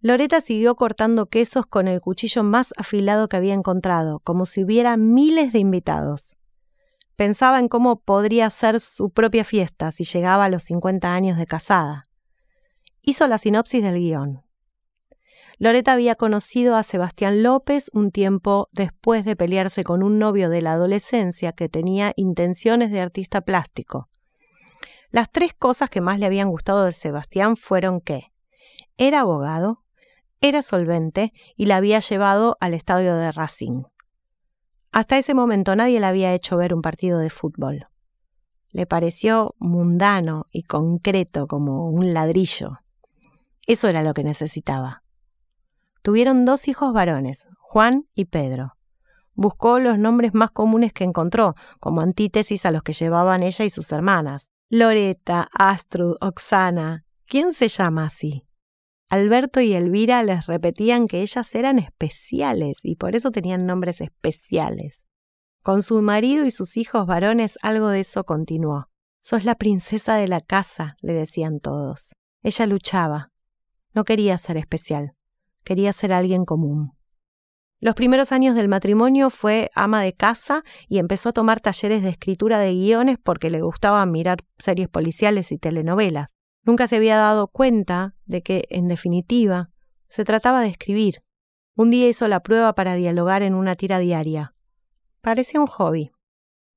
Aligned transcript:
Loreta 0.00 0.40
siguió 0.40 0.74
cortando 0.76 1.26
quesos 1.26 1.66
con 1.66 1.88
el 1.88 2.00
cuchillo 2.00 2.42
más 2.42 2.72
afilado 2.76 3.28
que 3.28 3.36
había 3.36 3.54
encontrado, 3.54 4.20
como 4.20 4.46
si 4.46 4.62
hubiera 4.62 4.96
miles 4.96 5.52
de 5.52 5.58
invitados. 5.58 6.36
Pensaba 7.16 7.58
en 7.58 7.68
cómo 7.68 8.00
podría 8.00 8.50
ser 8.50 8.78
su 8.80 9.10
propia 9.10 9.42
fiesta 9.42 9.90
si 9.90 10.04
llegaba 10.04 10.44
a 10.44 10.48
los 10.50 10.64
50 10.64 11.14
años 11.14 11.38
de 11.38 11.46
casada. 11.46 12.04
Hizo 13.02 13.26
la 13.26 13.38
sinopsis 13.38 13.82
del 13.82 13.98
guion. 13.98 14.42
Loreta 15.58 15.94
había 15.94 16.14
conocido 16.14 16.76
a 16.76 16.82
Sebastián 16.82 17.42
López 17.42 17.90
un 17.94 18.10
tiempo 18.10 18.68
después 18.72 19.24
de 19.24 19.36
pelearse 19.36 19.84
con 19.84 20.02
un 20.02 20.18
novio 20.18 20.50
de 20.50 20.60
la 20.60 20.72
adolescencia 20.72 21.52
que 21.52 21.70
tenía 21.70 22.12
intenciones 22.16 22.90
de 22.90 23.00
artista 23.00 23.40
plástico. 23.40 24.10
Las 25.10 25.32
tres 25.32 25.54
cosas 25.54 25.88
que 25.88 26.02
más 26.02 26.18
le 26.18 26.26
habían 26.26 26.50
gustado 26.50 26.84
de 26.84 26.92
Sebastián 26.92 27.56
fueron 27.56 28.02
que 28.02 28.32
era 28.98 29.20
abogado, 29.20 29.85
era 30.40 30.62
solvente 30.62 31.32
y 31.56 31.66
la 31.66 31.76
había 31.76 32.00
llevado 32.00 32.56
al 32.60 32.74
estadio 32.74 33.16
de 33.16 33.32
Racing. 33.32 33.82
Hasta 34.92 35.18
ese 35.18 35.34
momento 35.34 35.76
nadie 35.76 36.00
le 36.00 36.06
había 36.06 36.32
hecho 36.32 36.56
ver 36.56 36.72
un 36.72 36.82
partido 36.82 37.18
de 37.18 37.30
fútbol. 37.30 37.86
Le 38.70 38.86
pareció 38.86 39.54
mundano 39.58 40.46
y 40.50 40.62
concreto 40.62 41.46
como 41.46 41.88
un 41.88 42.10
ladrillo. 42.10 42.78
Eso 43.66 43.88
era 43.88 44.02
lo 44.02 44.14
que 44.14 44.24
necesitaba. 44.24 45.02
Tuvieron 46.02 46.44
dos 46.44 46.68
hijos 46.68 46.92
varones, 46.92 47.46
Juan 47.58 48.06
y 48.14 48.26
Pedro. 48.26 48.76
Buscó 49.34 49.78
los 49.78 49.98
nombres 49.98 50.32
más 50.34 50.50
comunes 50.50 50.92
que 50.92 51.04
encontró, 51.04 51.56
como 51.80 52.00
antítesis 52.00 52.64
a 52.64 52.70
los 52.70 52.82
que 52.82 52.92
llevaban 52.92 53.42
ella 53.42 53.64
y 53.64 53.70
sus 53.70 53.92
hermanas. 53.92 54.50
Loreta, 54.70 55.48
Astrud, 55.52 56.16
Oxana. 56.20 57.04
¿Quién 57.26 57.52
se 57.52 57.68
llama 57.68 58.06
así? 58.06 58.45
Alberto 59.08 59.60
y 59.60 59.74
Elvira 59.74 60.22
les 60.24 60.46
repetían 60.46 61.06
que 61.06 61.22
ellas 61.22 61.54
eran 61.54 61.78
especiales 61.78 62.78
y 62.82 62.96
por 62.96 63.14
eso 63.14 63.30
tenían 63.30 63.64
nombres 63.64 64.00
especiales. 64.00 65.04
Con 65.62 65.84
su 65.84 66.02
marido 66.02 66.44
y 66.44 66.50
sus 66.50 66.76
hijos 66.76 67.06
varones 67.06 67.56
algo 67.62 67.88
de 67.88 68.00
eso 68.00 68.24
continuó. 68.24 68.88
Sos 69.20 69.44
la 69.44 69.54
princesa 69.54 70.16
de 70.16 70.26
la 70.26 70.40
casa, 70.40 70.96
le 71.00 71.12
decían 71.12 71.60
todos. 71.60 72.12
Ella 72.42 72.66
luchaba. 72.66 73.32
No 73.94 74.04
quería 74.04 74.38
ser 74.38 74.56
especial, 74.56 75.14
quería 75.64 75.92
ser 75.92 76.12
alguien 76.12 76.44
común. 76.44 76.92
Los 77.78 77.94
primeros 77.94 78.32
años 78.32 78.54
del 78.54 78.68
matrimonio 78.68 79.30
fue 79.30 79.70
ama 79.74 80.02
de 80.02 80.14
casa 80.14 80.64
y 80.88 80.98
empezó 80.98 81.28
a 81.28 81.32
tomar 81.32 81.60
talleres 81.60 82.02
de 82.02 82.08
escritura 82.08 82.58
de 82.58 82.72
guiones 82.72 83.18
porque 83.22 83.50
le 83.50 83.60
gustaba 83.60 84.04
mirar 84.06 84.38
series 84.58 84.88
policiales 84.88 85.52
y 85.52 85.58
telenovelas. 85.58 86.36
Nunca 86.66 86.88
se 86.88 86.96
había 86.96 87.16
dado 87.16 87.46
cuenta 87.46 88.16
de 88.24 88.42
que, 88.42 88.64
en 88.70 88.88
definitiva, 88.88 89.70
se 90.08 90.24
trataba 90.24 90.62
de 90.62 90.68
escribir. 90.68 91.22
Un 91.76 91.90
día 91.90 92.08
hizo 92.08 92.26
la 92.26 92.40
prueba 92.40 92.74
para 92.74 92.96
dialogar 92.96 93.44
en 93.44 93.54
una 93.54 93.76
tira 93.76 94.00
diaria. 94.00 94.52
Parecía 95.20 95.60
un 95.60 95.68
hobby. 95.68 96.10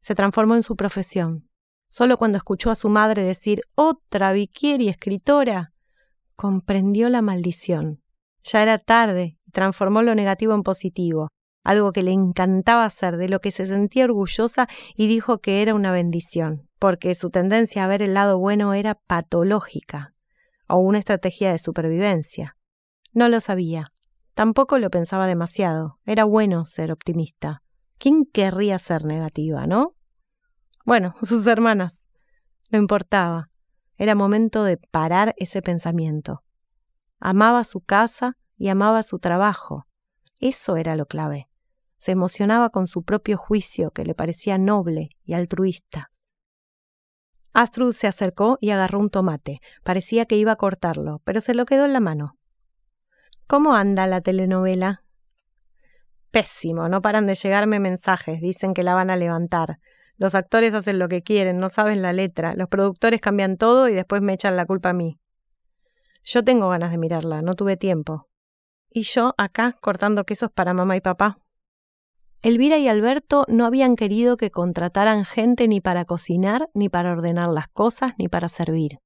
Se 0.02 0.14
transformó 0.14 0.56
en 0.56 0.62
su 0.62 0.76
profesión. 0.76 1.50
Solo 1.90 2.18
cuando 2.18 2.38
escuchó 2.38 2.70
a 2.70 2.76
su 2.76 2.88
madre 2.88 3.24
decir 3.24 3.62
otra 3.74 4.32
Viquieri 4.32 4.90
escritora, 4.90 5.74
comprendió 6.36 7.10
la 7.10 7.24
maldición. 7.24 8.04
Ya 8.44 8.62
era 8.62 8.78
tarde 8.78 9.40
y 9.44 9.52
transformó 9.52 10.04
lo 10.04 10.14
negativo 10.14 10.54
en 10.54 10.62
positivo, 10.62 11.30
algo 11.64 11.92
que 11.94 12.04
le 12.04 12.12
encantaba 12.12 12.86
hacer, 12.86 13.18
de 13.18 13.28
lo 13.28 13.42
que 13.42 13.52
se 13.52 13.66
sentía 13.66 14.04
orgullosa 14.04 14.68
y 14.96 15.08
dijo 15.08 15.40
que 15.40 15.64
era 15.64 15.74
una 15.74 15.92
bendición 15.92 16.69
porque 16.80 17.14
su 17.14 17.30
tendencia 17.30 17.84
a 17.84 17.88
ver 17.88 18.02
el 18.02 18.14
lado 18.14 18.40
bueno 18.40 18.74
era 18.74 18.96
patológica 18.96 20.14
o 20.68 20.78
una 20.78 21.00
estrategia 21.00 21.52
de 21.52 21.60
supervivencia. 21.60 22.56
No 23.12 23.28
lo 23.28 23.42
sabía. 23.42 23.86
Tampoco 24.34 24.78
lo 24.78 24.90
pensaba 24.90 25.28
demasiado. 25.28 26.00
Era 26.06 26.24
bueno 26.24 26.66
ser 26.66 26.92
optimista. 26.92 27.62
¿Quién 27.98 28.26
querría 28.26 28.80
ser 28.80 29.04
negativa, 29.04 29.68
no? 29.68 29.96
Bueno, 30.86 31.16
sus 31.22 31.46
hermanas. 31.48 32.06
No 32.72 32.80
importaba. 32.80 33.50
Era 33.98 34.16
momento 34.16 34.64
de 34.64 34.78
parar 34.78 35.36
ese 35.38 35.62
pensamiento. 35.62 36.44
Amaba 37.20 37.66
su 37.66 37.82
casa 37.82 38.38
y 38.56 38.70
amaba 38.70 39.04
su 39.04 39.20
trabajo. 39.20 39.86
Eso 40.40 40.78
era 40.78 40.96
lo 40.96 41.06
clave. 41.06 41.50
Se 41.98 42.12
emocionaba 42.12 42.70
con 42.70 42.88
su 42.88 43.04
propio 43.04 43.38
juicio 43.38 43.92
que 43.92 44.06
le 44.06 44.16
parecía 44.16 44.58
noble 44.58 45.10
y 45.26 45.34
altruista. 45.34 46.09
Astrud 47.54 47.94
se 47.94 48.08
acercó 48.08 48.58
y 48.62 48.70
agarró 48.70 49.00
un 49.00 49.10
tomate. 49.10 49.60
Parecía 49.84 50.26
que 50.26 50.36
iba 50.36 50.52
a 50.52 50.58
cortarlo, 50.58 51.22
pero 51.24 51.42
se 51.42 51.54
lo 51.54 51.66
quedó 51.66 51.86
en 51.86 51.94
la 51.94 52.00
mano. 52.00 52.38
¿Cómo 53.48 53.74
anda 53.74 54.06
la 54.08 54.22
telenovela? 54.22 55.04
Pésimo, 56.32 56.88
no 56.90 57.02
paran 57.02 57.26
de 57.26 57.36
llegarme 57.36 57.80
mensajes, 57.80 58.42
dicen 58.42 58.74
que 58.74 58.84
la 58.84 58.94
van 58.94 59.10
a 59.10 59.16
levantar. 59.16 59.80
Los 60.18 60.36
actores 60.36 60.74
hacen 60.74 61.00
lo 61.00 61.08
que 61.08 61.24
quieren, 61.24 61.60
no 61.60 61.70
saben 61.70 62.02
la 62.02 62.14
letra, 62.14 62.54
los 62.54 62.68
productores 62.68 63.22
cambian 63.22 63.58
todo 63.58 63.88
y 63.88 63.94
después 63.94 64.22
me 64.22 64.34
echan 64.34 64.56
la 64.56 64.66
culpa 64.66 64.90
a 64.90 64.94
mí. 64.94 65.20
Yo 66.24 66.44
tengo 66.44 66.70
ganas 66.70 66.92
de 66.92 66.98
mirarla, 66.98 67.42
no 67.42 67.56
tuve 67.56 67.78
tiempo. 67.78 68.28
Y 68.92 69.04
yo 69.04 69.34
acá 69.38 69.78
cortando 69.82 70.26
quesos 70.26 70.52
para 70.52 70.74
mamá 70.74 70.96
y 70.96 71.02
papá. 71.02 71.40
Elvira 72.42 72.78
y 72.78 72.88
Alberto 72.88 73.46
no 73.50 73.66
habían 73.66 73.98
querido 73.98 74.38
que 74.38 74.50
contrataran 74.50 75.26
gente 75.26 75.68
ni 75.68 75.82
para 75.82 76.06
cocinar, 76.06 76.70
ni 76.74 76.88
para 76.88 77.12
ordenar 77.12 77.50
las 77.50 77.68
cosas, 77.68 78.14
ni 78.18 78.30
para 78.30 78.48
servir. 78.48 79.00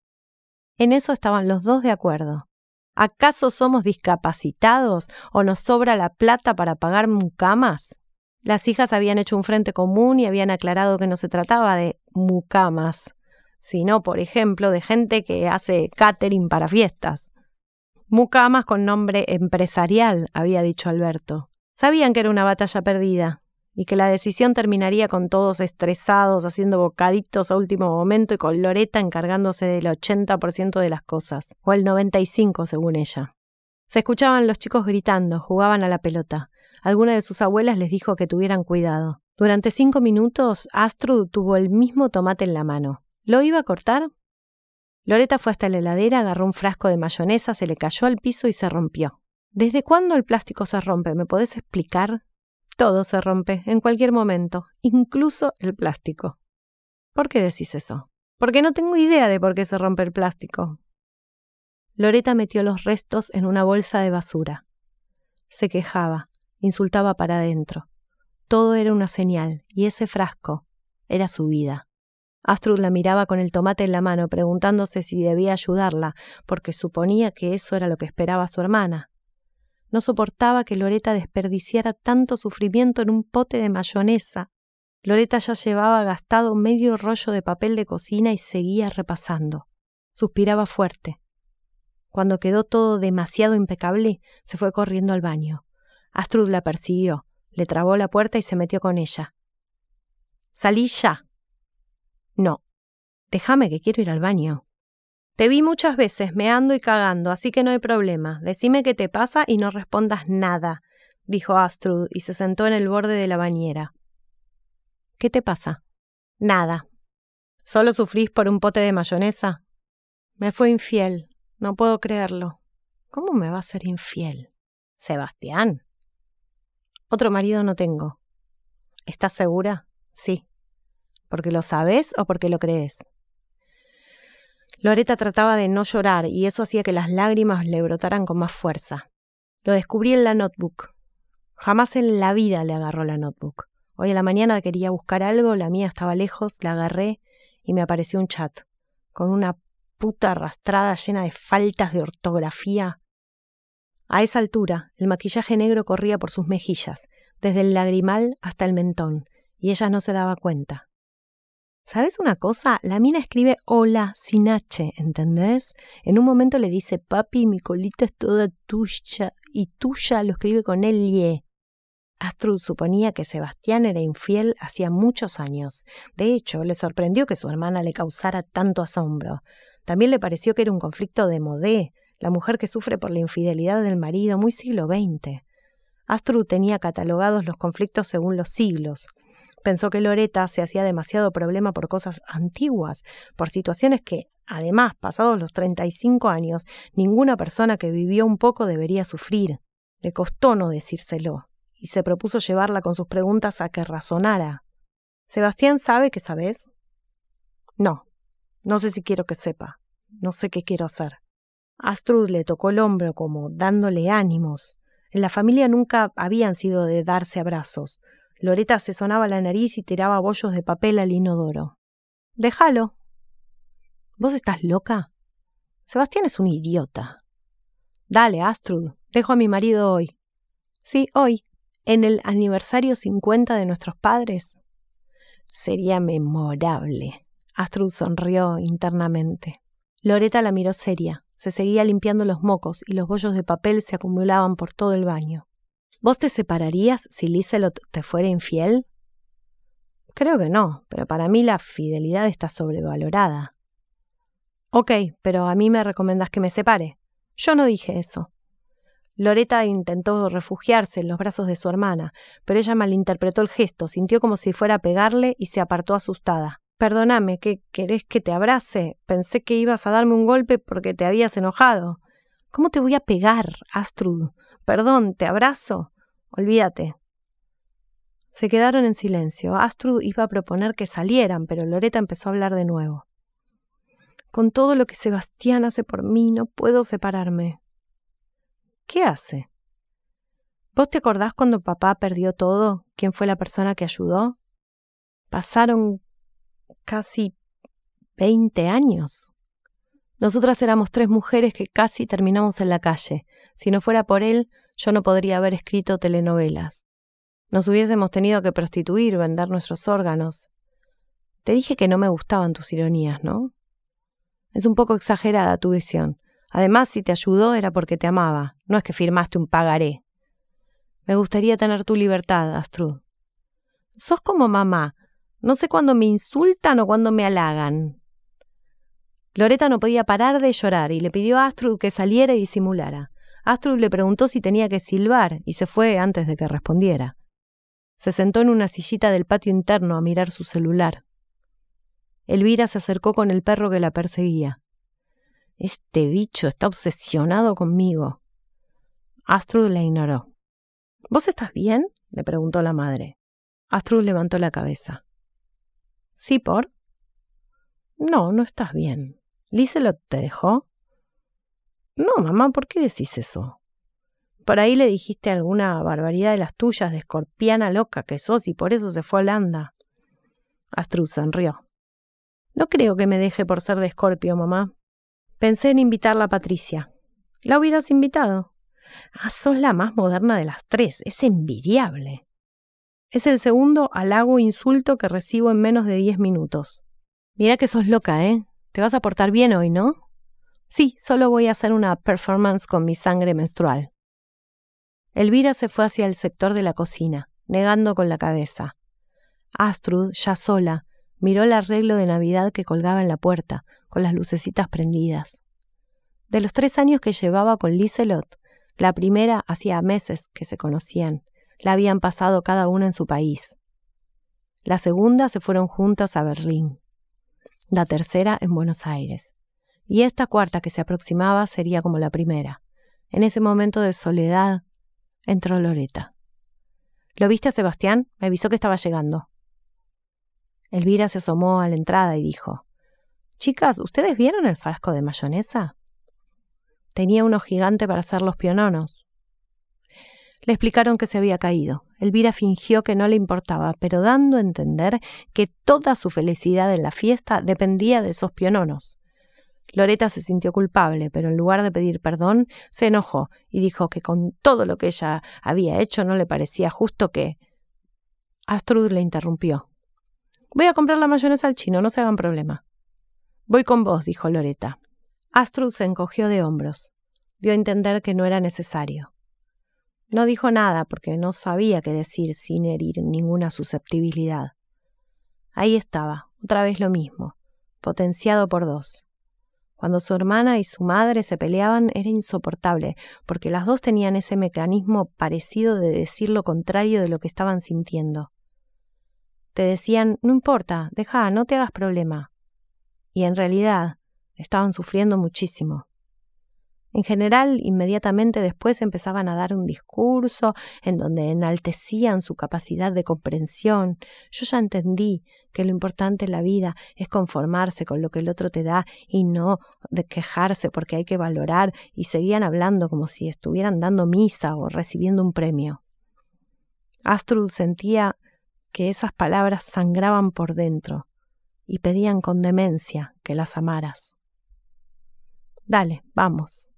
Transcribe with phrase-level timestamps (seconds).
[0.77, 2.47] En eso estaban los dos de acuerdo.
[2.95, 7.99] ¿Acaso somos discapacitados o nos sobra la plata para pagar mucamas?
[8.44, 12.00] Las hijas habían hecho un frente común y habían aclarado que no se trataba de
[12.13, 13.15] mucamas,
[13.57, 17.31] sino, por ejemplo, de gente que hace catering para fiestas.
[18.07, 21.50] Mucamas con nombre empresarial, había dicho Alberto.
[21.73, 23.41] Sabían que era una batalla perdida
[23.75, 28.61] y que la decisión terminaría con todos estresados, haciendo bocaditos a último momento y con
[28.61, 33.35] Loreta encargándose del 80% de las cosas, o el 95% según ella.
[33.88, 36.51] Se escuchaban los chicos gritando, jugaban a la pelota.
[36.83, 39.22] Alguna de sus abuelas les dijo que tuvieran cuidado.
[39.38, 43.03] Durante cinco minutos, Astrud tuvo el mismo tomate en la mano.
[43.23, 44.12] ¿Lo iba a cortar?
[45.06, 48.47] Loreta fue hasta la heladera, agarró un frasco de mayonesa, se le cayó al piso
[48.47, 49.22] y se rompió.
[49.55, 51.13] ¿Desde cuándo el plástico se rompe?
[51.13, 52.23] ¿Me podés explicar?
[52.75, 56.39] Todo se rompe, en cualquier momento, incluso el plástico.
[57.13, 58.09] ¿Por qué decís eso?
[58.39, 60.79] Porque no tengo idea de por qué se rompe el plástico.
[61.93, 64.65] Loreta metió los restos en una bolsa de basura.
[65.49, 67.87] Se quejaba, insultaba para adentro.
[68.47, 70.65] Todo era una señal, y ese frasco
[71.07, 71.83] era su vida.
[72.41, 76.15] Astrud la miraba con el tomate en la mano, preguntándose si debía ayudarla,
[76.47, 79.11] porque suponía que eso era lo que esperaba su hermana.
[79.94, 84.50] No soportaba que Loreta desperdiciara tanto sufrimiento en un pote de mayonesa.
[85.04, 89.68] Loreta ya llevaba gastado medio rollo de papel de cocina y seguía repasando.
[90.12, 91.22] Suspiraba fuerte.
[92.10, 95.63] Cuando quedó todo demasiado impecable, se fue corriendo al baño.
[96.12, 99.36] Astrud la persiguió, le trabó la puerta y se metió con ella.
[100.50, 101.28] Salí ya.
[102.36, 102.63] No.
[103.30, 104.66] Déjame que quiero ir al baño.
[105.35, 108.39] Te vi muchas veces meando y cagando, así que no hay problema.
[108.44, 110.83] Decime qué te pasa y no respondas nada,
[111.25, 113.94] dijo Astrud y se sentó en el borde de la bañera.
[115.18, 115.83] ¿Qué te pasa?
[116.38, 116.88] Nada.
[117.63, 119.63] ¿Solo sufrís por un pote de mayonesa?
[120.35, 121.30] Me fue infiel.
[121.57, 122.59] No puedo creerlo.
[123.09, 124.53] ¿Cómo me va a ser infiel?
[124.95, 125.83] Sebastián.
[127.09, 128.19] Otro marido no tengo.
[129.06, 129.88] ¿Estás segura?
[130.12, 130.45] Sí.
[131.30, 132.97] ¿Porque lo sabes o porque lo crees?
[134.83, 138.51] Loreta trataba de no llorar y eso hacía que las lágrimas le brotaran con más
[138.51, 139.09] fuerza.
[139.63, 140.94] Lo descubrí en la notebook.
[141.56, 143.69] Jamás en la vida le agarró la notebook.
[143.95, 147.19] Hoy a la mañana quería buscar algo, la mía estaba lejos, la agarré
[147.63, 148.59] y me apareció un chat
[149.12, 149.57] con una
[149.97, 153.00] puta arrastrada llena de faltas de ortografía
[154.15, 157.07] a esa altura, el maquillaje negro corría por sus mejillas,
[157.41, 159.25] desde el lagrimal hasta el mentón,
[159.57, 160.88] y ella no se daba cuenta.
[161.85, 162.80] ¿Sabes una cosa?
[162.81, 165.74] La mina escribe hola sin H, ¿entendés?
[166.03, 170.63] En un momento le dice papi, mi colita es toda tuya, y tuya lo escribe
[170.63, 171.44] con ye.
[172.19, 175.83] Astrud suponía que Sebastián era infiel hacía muchos años.
[176.15, 179.41] De hecho, le sorprendió que su hermana le causara tanto asombro.
[179.83, 183.19] También le pareció que era un conflicto de modé, la mujer que sufre por la
[183.19, 185.41] infidelidad del marido, muy siglo XX.
[186.07, 189.07] Astrud tenía catalogados los conflictos según los siglos.
[189.63, 193.04] Pensó que Loreta se hacía demasiado problema por cosas antiguas,
[193.36, 199.06] por situaciones que, además, pasados los 35 años, ninguna persona que vivió un poco debería
[199.06, 199.60] sufrir.
[200.01, 204.63] Le costó no decírselo, y se propuso llevarla con sus preguntas a que razonara.
[205.30, 206.69] ¿Sebastián sabe que sabes?
[207.77, 208.06] No,
[208.63, 209.80] no sé si quiero que sepa.
[210.21, 211.19] No sé qué quiero hacer.
[211.77, 214.77] Astrud le tocó el hombro como dándole ánimos.
[215.12, 218.00] En la familia nunca habían sido de darse abrazos.
[218.44, 221.78] Loreta se sonaba la nariz y tiraba bollos de papel al inodoro.
[222.34, 222.98] Déjalo.
[224.18, 225.13] ¿Vos estás loca?
[225.86, 227.24] Sebastián es un idiota.
[228.10, 230.19] Dale, Astrud, dejo a mi marido hoy.
[230.84, 231.45] Sí, hoy,
[231.86, 234.60] en el aniversario cincuenta de nuestros padres.
[235.45, 237.25] Sería memorable.
[237.56, 239.62] Astrud sonrió internamente.
[240.01, 241.24] Loreta la miró seria.
[241.36, 245.06] Se seguía limpiando los mocos y los bollos de papel se acumulaban por todo el
[245.06, 245.48] baño.
[246.03, 248.85] ¿Vos te separarías si Liselot te fuera infiel?
[250.13, 253.53] Creo que no, pero para mí la fidelidad está sobrevalorada.
[254.69, 254.91] Ok,
[255.21, 257.00] pero a mí me recomendás que me separe.
[257.38, 258.33] Yo no dije eso.
[259.15, 262.11] Loreta intentó refugiarse en los brazos de su hermana,
[262.44, 266.59] pero ella malinterpretó el gesto, sintió como si fuera a pegarle y se apartó asustada.
[266.77, 268.97] Perdóname, ¿qué querés que te abrace?
[269.06, 272.01] Pensé que ibas a darme un golpe porque te habías enojado.
[272.51, 274.31] ¿Cómo te voy a pegar, Astrud?
[274.65, 275.93] Perdón, ¿te abrazo?
[276.35, 276.95] Olvídate.
[278.31, 279.56] Se quedaron en silencio.
[279.56, 283.06] Astrud iba a proponer que salieran, pero Loreta empezó a hablar de nuevo.
[284.31, 287.62] Con todo lo que Sebastián hace por mí, no puedo separarme.
[288.88, 289.51] ¿Qué hace?
[290.74, 292.88] ¿Vos te acordás cuando papá perdió todo?
[292.95, 294.39] ¿Quién fue la persona que ayudó?
[295.30, 296.01] Pasaron
[296.83, 297.35] casi
[298.18, 299.31] 20 años.
[300.18, 303.27] Nosotras éramos tres mujeres que casi terminamos en la calle.
[303.53, 306.85] Si no fuera por él, yo no podría haber escrito telenovelas.
[307.49, 310.49] Nos hubiésemos tenido que prostituir, vender nuestros órganos.
[311.43, 313.53] Te dije que no me gustaban tus ironías, ¿no?
[314.53, 316.19] Es un poco exagerada tu visión.
[316.49, 320.03] Además, si te ayudó era porque te amaba, no es que firmaste un pagaré.
[321.05, 323.01] Me gustaría tener tu libertad, Astrud.
[323.95, 324.95] Sos como mamá,
[325.41, 328.01] no sé cuándo me insultan o cuándo me halagan.
[329.35, 333.11] Loreta no podía parar de llorar y le pidió a Astrud que saliera y disimulara.
[333.44, 337.18] Astrud le preguntó si tenía que silbar y se fue antes de que respondiera.
[337.97, 341.06] Se sentó en una sillita del patio interno a mirar su celular.
[342.26, 344.62] Elvira se acercó con el perro que la perseguía.
[345.57, 348.21] Este bicho está obsesionado conmigo.
[349.26, 350.33] Astrud la ignoró.
[351.09, 351.85] ¿Vos estás bien?
[352.12, 353.18] le preguntó la madre.
[353.69, 355.06] Astrud levantó la cabeza.
[356.16, 356.71] ¿Sí por?
[357.97, 359.19] No, no estás bien.
[359.50, 360.68] ¿Liselot te dejó?
[361.95, 363.59] No, mamá, ¿por qué decís eso?
[364.45, 368.54] Por ahí le dijiste alguna barbaridad de las tuyas, de escorpiana loca que sos, y
[368.54, 369.73] por eso se fue a Holanda.
[370.71, 371.68] Astrud sonrió.
[372.56, 374.73] No creo que me deje por ser de escorpio, mamá.
[375.40, 376.92] Pensé en invitarla a Patricia.
[377.42, 378.54] ¿La hubieras invitado?
[379.14, 381.02] Ah, sos la más moderna de las tres.
[381.06, 382.28] Es envidiable.
[383.12, 386.85] Es el segundo halago insulto que recibo en menos de diez minutos.
[387.35, 388.45] Mira que sos loca, ¿eh?
[388.71, 389.94] Te vas a portar bien hoy, ¿no?
[390.75, 393.92] Sí, solo voy a hacer una performance con mi sangre menstrual.
[395.13, 398.75] Elvira se fue hacia el sector de la cocina, negando con la cabeza.
[399.56, 400.87] Astrud, ya sola,
[401.19, 405.44] miró el arreglo de Navidad que colgaba en la puerta, con las lucecitas prendidas.
[406.30, 408.39] De los tres años que llevaba con Liselot,
[408.75, 411.21] la primera hacía meses que se conocían,
[411.59, 413.59] la habían pasado cada una en su país.
[414.63, 416.80] La segunda se fueron juntas a Berlín.
[417.69, 419.33] La tercera en Buenos Aires.
[419.85, 422.61] Y esta cuarta que se aproximaba sería como la primera,
[423.09, 424.63] En ese momento de soledad
[425.25, 426.16] entró Loreta.
[427.16, 428.09] ¿Lo viste a Sebastián?
[428.18, 429.30] Me avisó que estaba llegando.
[430.71, 432.66] Elvira se asomó a la entrada y dijo
[433.37, 435.75] Chicas, ¿ustedes vieron el frasco de mayonesa?
[436.95, 439.06] Tenía uno gigante para hacer los piononos.
[440.42, 441.85] Le explicaron que se había caído.
[441.99, 444.99] Elvira fingió que no le importaba, pero dando a entender
[445.33, 448.97] que toda su felicidad en la fiesta dependía de esos piononos.
[449.73, 454.01] Loreta se sintió culpable, pero en lugar de pedir perdón, se enojó y dijo que
[454.01, 457.37] con todo lo que ella había hecho no le parecía justo que.
[458.45, 459.69] Astrud le interrumpió.
[460.53, 462.65] Voy a comprar la mayonesa al chino, no se hagan problema.
[463.47, 464.80] Voy con vos, dijo Loreta.
[465.31, 466.94] Astrud se encogió de hombros.
[467.39, 469.13] Dio a entender que no era necesario.
[470.09, 474.51] No dijo nada porque no sabía qué decir sin herir ninguna susceptibilidad.
[475.51, 477.35] Ahí estaba, otra vez lo mismo,
[477.81, 479.07] potenciado por dos.
[479.83, 484.37] Cuando su hermana y su madre se peleaban era insoportable, porque las dos tenían ese
[484.37, 488.31] mecanismo parecido de decir lo contrario de lo que estaban sintiendo.
[489.54, 492.31] Te decían, no importa, deja, no te hagas problema.
[493.11, 493.97] Y en realidad
[494.35, 495.85] estaban sufriendo muchísimo.
[496.94, 503.04] En general, inmediatamente después empezaban a dar un discurso en donde enaltecían su capacidad de
[503.04, 503.97] comprensión.
[504.31, 508.30] Yo ya entendí que lo importante en la vida es conformarse con lo que el
[508.30, 509.57] otro te da y no
[509.90, 514.69] de quejarse porque hay que valorar y seguían hablando como si estuvieran dando misa o
[514.69, 515.82] recibiendo un premio.
[517.04, 518.17] Astrud sentía
[518.71, 521.08] que esas palabras sangraban por dentro
[521.65, 524.15] y pedían con demencia que las amaras.
[525.65, 526.72] Dale, vamos.